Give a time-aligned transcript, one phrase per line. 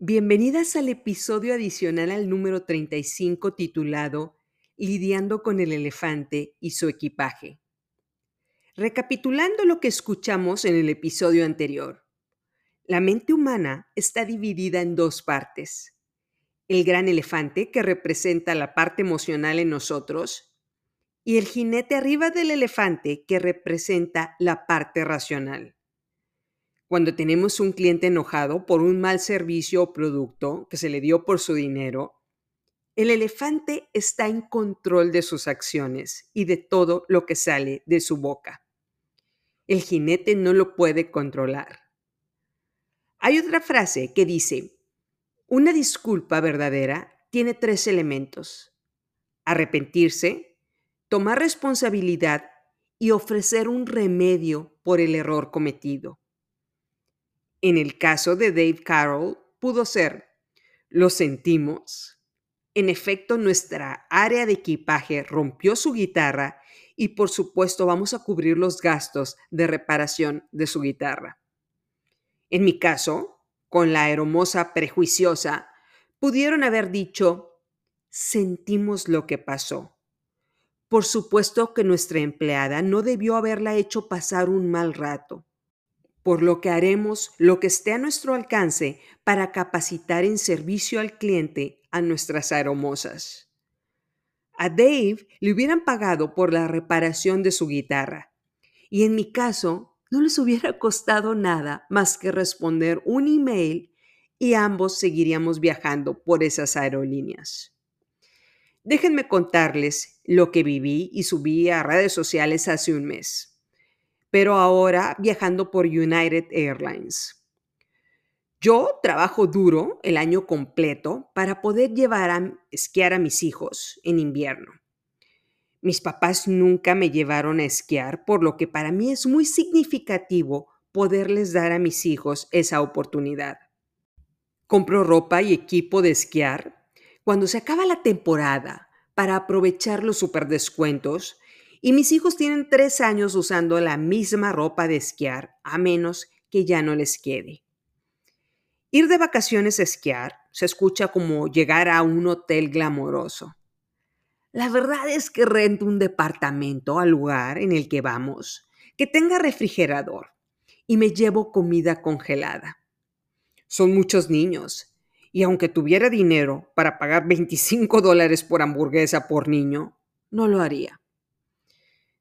[0.00, 4.38] Bienvenidas al episodio adicional al número 35 titulado
[4.76, 7.58] Lidiando con el elefante y su equipaje.
[8.76, 12.06] Recapitulando lo que escuchamos en el episodio anterior,
[12.84, 15.96] la mente humana está dividida en dos partes.
[16.68, 20.54] El gran elefante, que representa la parte emocional en nosotros,
[21.24, 25.74] y el jinete arriba del elefante, que representa la parte racional.
[26.88, 31.26] Cuando tenemos un cliente enojado por un mal servicio o producto que se le dio
[31.26, 32.14] por su dinero,
[32.96, 38.00] el elefante está en control de sus acciones y de todo lo que sale de
[38.00, 38.64] su boca.
[39.66, 41.80] El jinete no lo puede controlar.
[43.18, 44.80] Hay otra frase que dice,
[45.46, 48.72] una disculpa verdadera tiene tres elementos.
[49.44, 50.58] Arrepentirse,
[51.08, 52.50] tomar responsabilidad
[52.98, 56.18] y ofrecer un remedio por el error cometido.
[57.60, 60.28] En el caso de Dave Carroll, pudo ser,
[60.88, 62.20] lo sentimos.
[62.72, 66.62] En efecto, nuestra área de equipaje rompió su guitarra
[66.94, 71.40] y por supuesto vamos a cubrir los gastos de reparación de su guitarra.
[72.48, 75.68] En mi caso, con la aeromosa prejuiciosa,
[76.20, 77.60] pudieron haber dicho,
[78.08, 79.98] sentimos lo que pasó.
[80.86, 85.47] Por supuesto que nuestra empleada no debió haberla hecho pasar un mal rato
[86.28, 91.16] por lo que haremos lo que esté a nuestro alcance para capacitar en servicio al
[91.16, 93.50] cliente a nuestras aeromosas.
[94.52, 98.34] A Dave le hubieran pagado por la reparación de su guitarra
[98.90, 103.94] y en mi caso no les hubiera costado nada más que responder un email
[104.38, 107.74] y ambos seguiríamos viajando por esas aerolíneas.
[108.84, 113.57] Déjenme contarles lo que viví y subí a redes sociales hace un mes
[114.30, 117.38] pero ahora viajando por United Airlines.
[118.60, 124.18] Yo trabajo duro el año completo para poder llevar a esquiar a mis hijos en
[124.18, 124.72] invierno.
[125.80, 130.66] Mis papás nunca me llevaron a esquiar, por lo que para mí es muy significativo
[130.90, 133.58] poderles dar a mis hijos esa oportunidad.
[134.66, 136.84] Compro ropa y equipo de esquiar
[137.22, 141.38] cuando se acaba la temporada para aprovechar los superdescuentos
[141.80, 146.64] y mis hijos tienen tres años usando la misma ropa de esquiar, a menos que
[146.64, 147.62] ya no les quede.
[148.90, 153.54] Ir de vacaciones a esquiar se escucha como llegar a un hotel glamoroso.
[154.52, 159.38] La verdad es que rento un departamento al lugar en el que vamos, que tenga
[159.38, 160.32] refrigerador,
[160.86, 162.78] y me llevo comida congelada.
[163.66, 164.94] Son muchos niños,
[165.32, 169.98] y aunque tuviera dinero para pagar 25 dólares por hamburguesa por niño,
[170.30, 170.98] no lo haría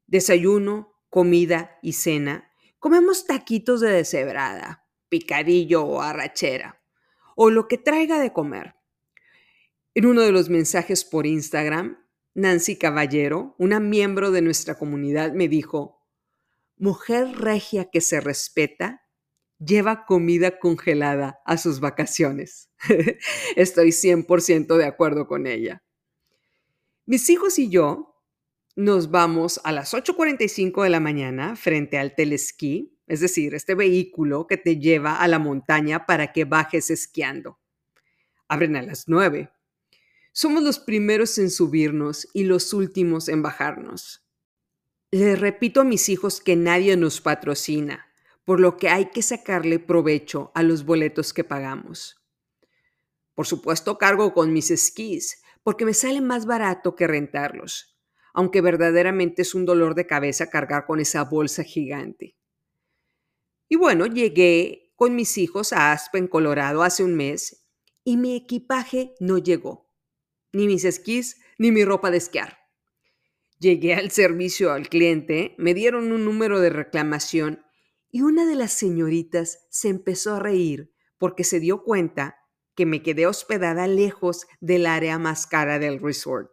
[0.08, 6.82] desayuno, comida y cena, comemos taquitos de deshebrada, picadillo o arrachera,
[7.36, 8.76] o lo que traiga de comer.
[9.94, 11.98] En uno de los mensajes por Instagram,
[12.34, 16.06] Nancy Caballero, una miembro de nuestra comunidad, me dijo,
[16.78, 19.02] mujer regia que se respeta,
[19.60, 22.70] lleva comida congelada a sus vacaciones.
[23.56, 25.84] Estoy 100% de acuerdo con ella.
[27.08, 28.17] Mis hijos y yo
[28.78, 34.46] nos vamos a las 8.45 de la mañana frente al telesquí, es decir, este vehículo
[34.46, 37.58] que te lleva a la montaña para que bajes esquiando.
[38.48, 39.50] Abren a las 9.
[40.32, 44.24] Somos los primeros en subirnos y los últimos en bajarnos.
[45.10, 48.06] Les repito a mis hijos que nadie nos patrocina,
[48.46, 52.22] por lo que hay que sacarle provecho a los boletos que pagamos.
[53.34, 57.97] Por supuesto, cargo con mis esquís, porque me sale más barato que rentarlos
[58.38, 62.38] aunque verdaderamente es un dolor de cabeza cargar con esa bolsa gigante.
[63.68, 67.68] Y bueno, llegué con mis hijos a Aspen, Colorado, hace un mes
[68.04, 69.92] y mi equipaje no llegó,
[70.54, 72.60] ni mis esquís, ni mi ropa de esquiar.
[73.58, 77.66] Llegué al servicio al cliente, me dieron un número de reclamación
[78.12, 82.38] y una de las señoritas se empezó a reír porque se dio cuenta
[82.76, 86.52] que me quedé hospedada lejos del área más cara del resort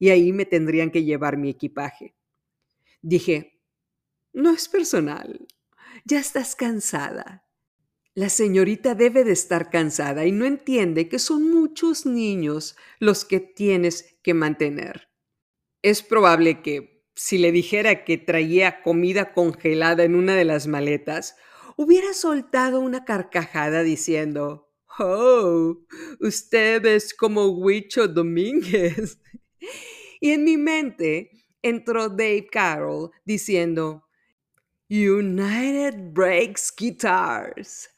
[0.00, 2.16] y ahí me tendrían que llevar mi equipaje.
[3.02, 3.60] Dije,
[4.32, 5.46] no es personal,
[6.04, 7.46] ya estás cansada.
[8.14, 13.38] La señorita debe de estar cansada y no entiende que son muchos niños los que
[13.38, 15.10] tienes que mantener.
[15.82, 21.36] Es probable que si le dijera que traía comida congelada en una de las maletas,
[21.76, 25.78] hubiera soltado una carcajada diciendo, Oh,
[26.20, 29.18] usted es como Huicho Domínguez.
[30.22, 31.30] Y en mi mente
[31.62, 34.04] entró Dave Carroll diciendo,
[34.90, 37.88] United Breaks Guitars.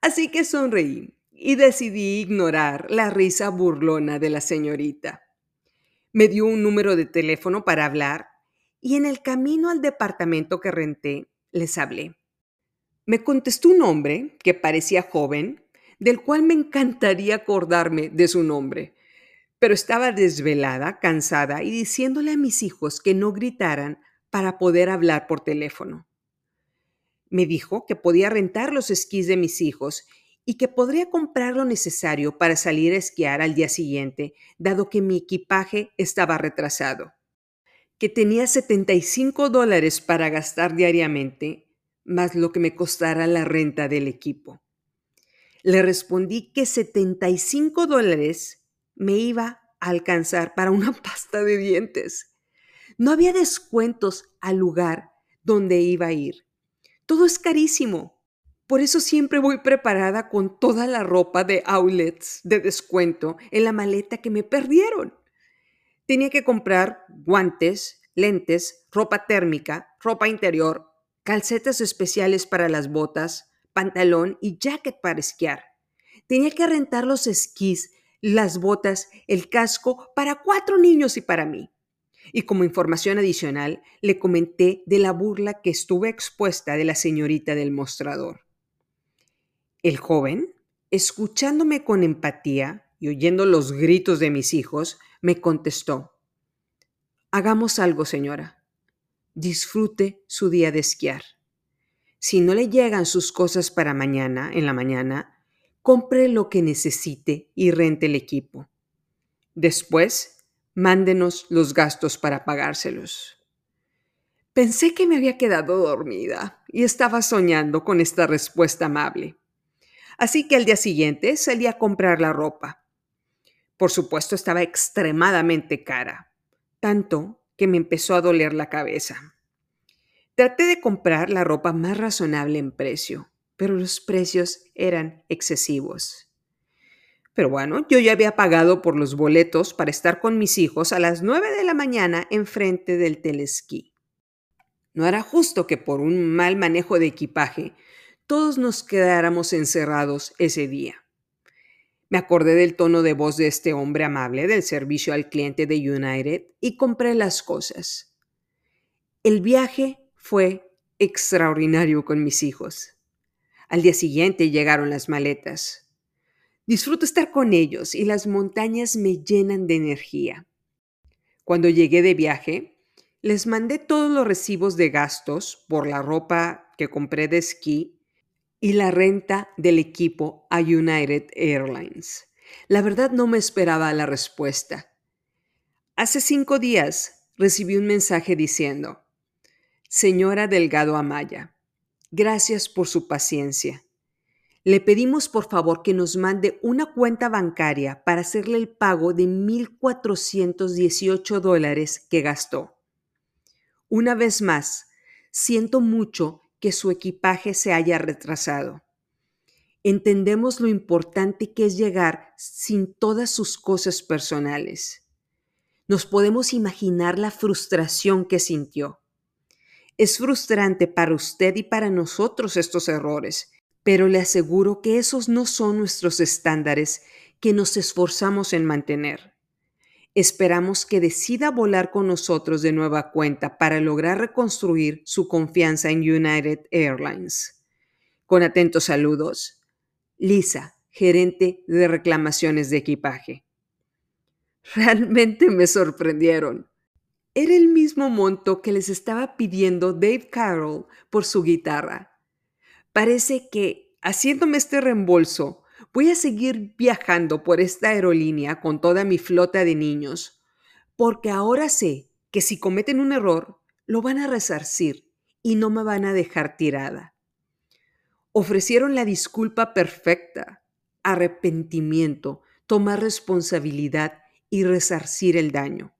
[0.00, 5.22] Así que sonreí y decidí ignorar la risa burlona de la señorita.
[6.12, 8.28] Me dio un número de teléfono para hablar
[8.80, 12.16] y en el camino al departamento que renté les hablé.
[13.06, 15.64] Me contestó un hombre que parecía joven,
[15.98, 18.94] del cual me encantaría acordarme de su nombre,
[19.60, 25.26] pero estaba desvelada, cansada y diciéndole a mis hijos que no gritaran para poder hablar
[25.26, 26.08] por teléfono.
[27.28, 30.06] Me dijo que podía rentar los esquís de mis hijos
[30.46, 35.02] y que podría comprar lo necesario para salir a esquiar al día siguiente, dado que
[35.02, 37.12] mi equipaje estaba retrasado.
[37.98, 41.68] Que tenía 75 dólares para gastar diariamente,
[42.02, 44.62] más lo que me costara la renta del equipo.
[45.62, 48.59] Le respondí que 75 dólares
[49.00, 52.36] me iba a alcanzar para una pasta de dientes.
[52.98, 55.10] No había descuentos al lugar
[55.42, 56.46] donde iba a ir.
[57.06, 58.22] Todo es carísimo.
[58.66, 63.72] Por eso siempre voy preparada con toda la ropa de outlets de descuento en la
[63.72, 65.18] maleta que me perdieron.
[66.06, 70.92] Tenía que comprar guantes, lentes, ropa térmica, ropa interior,
[71.24, 75.64] calcetas especiales para las botas, pantalón y jacket para esquiar.
[76.26, 81.70] Tenía que rentar los esquís, las botas, el casco para cuatro niños y para mí.
[82.32, 87.54] Y como información adicional, le comenté de la burla que estuve expuesta de la señorita
[87.54, 88.40] del mostrador.
[89.82, 90.54] El joven,
[90.90, 96.12] escuchándome con empatía y oyendo los gritos de mis hijos, me contestó,
[97.32, 98.64] Hagamos algo, señora.
[99.34, 101.22] Disfrute su día de esquiar.
[102.18, 105.39] Si no le llegan sus cosas para mañana, en la mañana,
[105.82, 108.68] compre lo que necesite y rente el equipo.
[109.54, 110.44] Después,
[110.74, 113.38] mándenos los gastos para pagárselos.
[114.52, 119.36] Pensé que me había quedado dormida y estaba soñando con esta respuesta amable.
[120.18, 122.84] Así que al día siguiente salí a comprar la ropa.
[123.76, 126.32] Por supuesto estaba extremadamente cara,
[126.80, 129.36] tanto que me empezó a doler la cabeza.
[130.34, 133.29] Traté de comprar la ropa más razonable en precio,
[133.60, 136.32] pero los precios eran excesivos.
[137.34, 140.98] Pero bueno, yo ya había pagado por los boletos para estar con mis hijos a
[140.98, 143.92] las 9 de la mañana enfrente del telesquí.
[144.94, 147.74] No era justo que por un mal manejo de equipaje
[148.26, 151.04] todos nos quedáramos encerrados ese día.
[152.08, 155.76] Me acordé del tono de voz de este hombre amable del servicio al cliente de
[155.76, 158.16] United y compré las cosas.
[159.22, 162.96] El viaje fue extraordinario con mis hijos.
[163.70, 165.88] Al día siguiente llegaron las maletas.
[166.66, 170.48] Disfruto estar con ellos y las montañas me llenan de energía.
[171.44, 172.76] Cuando llegué de viaje,
[173.22, 178.00] les mandé todos los recibos de gastos por la ropa que compré de esquí
[178.58, 182.26] y la renta del equipo a United Airlines.
[182.66, 184.92] La verdad no me esperaba la respuesta.
[185.94, 189.04] Hace cinco días recibí un mensaje diciendo,
[189.88, 191.54] Señora Delgado Amaya,
[192.10, 193.82] gracias por su paciencia.
[194.62, 199.24] Le pedimos por favor que nos mande una cuenta bancaria para hacerle el pago de
[199.24, 202.76] 1.418 dólares que gastó.
[203.88, 204.88] Una vez más,
[205.30, 208.82] siento mucho que su equipaje se haya retrasado.
[209.82, 215.06] Entendemos lo importante que es llegar sin todas sus cosas personales.
[215.88, 218.99] Nos podemos imaginar la frustración que sintió.
[220.00, 223.52] Es frustrante para usted y para nosotros estos errores,
[223.82, 227.02] pero le aseguro que esos no son nuestros estándares
[227.38, 229.34] que nos esforzamos en mantener.
[230.14, 235.98] Esperamos que decida volar con nosotros de nueva cuenta para lograr reconstruir su confianza en
[235.98, 237.62] United Airlines.
[238.24, 239.60] Con atentos saludos,
[240.16, 243.44] Lisa, gerente de reclamaciones de equipaje.
[244.74, 246.69] Realmente me sorprendieron.
[247.34, 252.18] Era el mismo monto que les estaba pidiendo Dave Carroll por su guitarra.
[252.92, 255.60] Parece que, haciéndome este reembolso,
[255.92, 260.40] Voy a seguir viajando por esta aerolínea con toda mi flota de niños,
[260.94, 265.10] porque ahora sé que si cometen un error, lo van a resarcir
[265.42, 267.14] y no me van a dejar tirada.
[268.30, 270.62] Ofrecieron la disculpa perfecta,
[271.02, 275.92] arrepentimiento, tomar responsabilidad y resarcir el daño.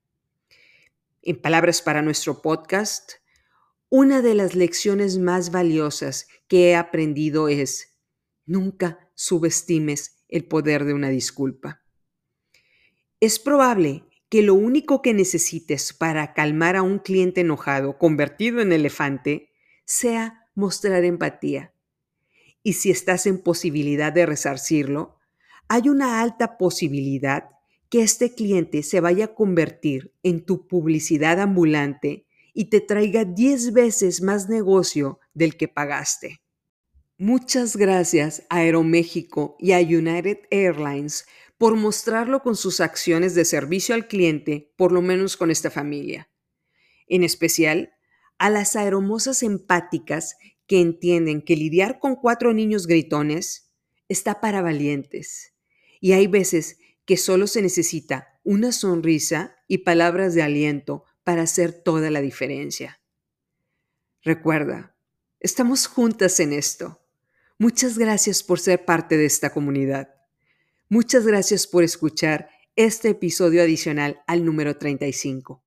[1.23, 3.11] En palabras para nuestro podcast,
[3.89, 7.99] una de las lecciones más valiosas que he aprendido es,
[8.47, 11.83] nunca subestimes el poder de una disculpa.
[13.19, 18.71] Es probable que lo único que necesites para calmar a un cliente enojado convertido en
[18.71, 19.51] elefante
[19.85, 21.75] sea mostrar empatía.
[22.63, 25.19] Y si estás en posibilidad de resarcirlo,
[25.67, 27.51] hay una alta posibilidad
[27.91, 33.73] que este cliente se vaya a convertir en tu publicidad ambulante y te traiga 10
[33.73, 36.41] veces más negocio del que pagaste.
[37.17, 41.25] Muchas gracias a Aeroméxico y a United Airlines
[41.57, 46.29] por mostrarlo con sus acciones de servicio al cliente, por lo menos con esta familia.
[47.07, 47.91] En especial,
[48.37, 53.69] a las aeromosas empáticas que entienden que lidiar con cuatro niños gritones
[54.07, 55.53] está para valientes.
[55.99, 56.77] Y hay veces
[57.11, 63.01] que solo se necesita una sonrisa y palabras de aliento para hacer toda la diferencia.
[64.23, 64.95] Recuerda,
[65.41, 67.01] estamos juntas en esto.
[67.57, 70.15] Muchas gracias por ser parte de esta comunidad.
[70.87, 75.59] Muchas gracias por escuchar este episodio adicional al número 35.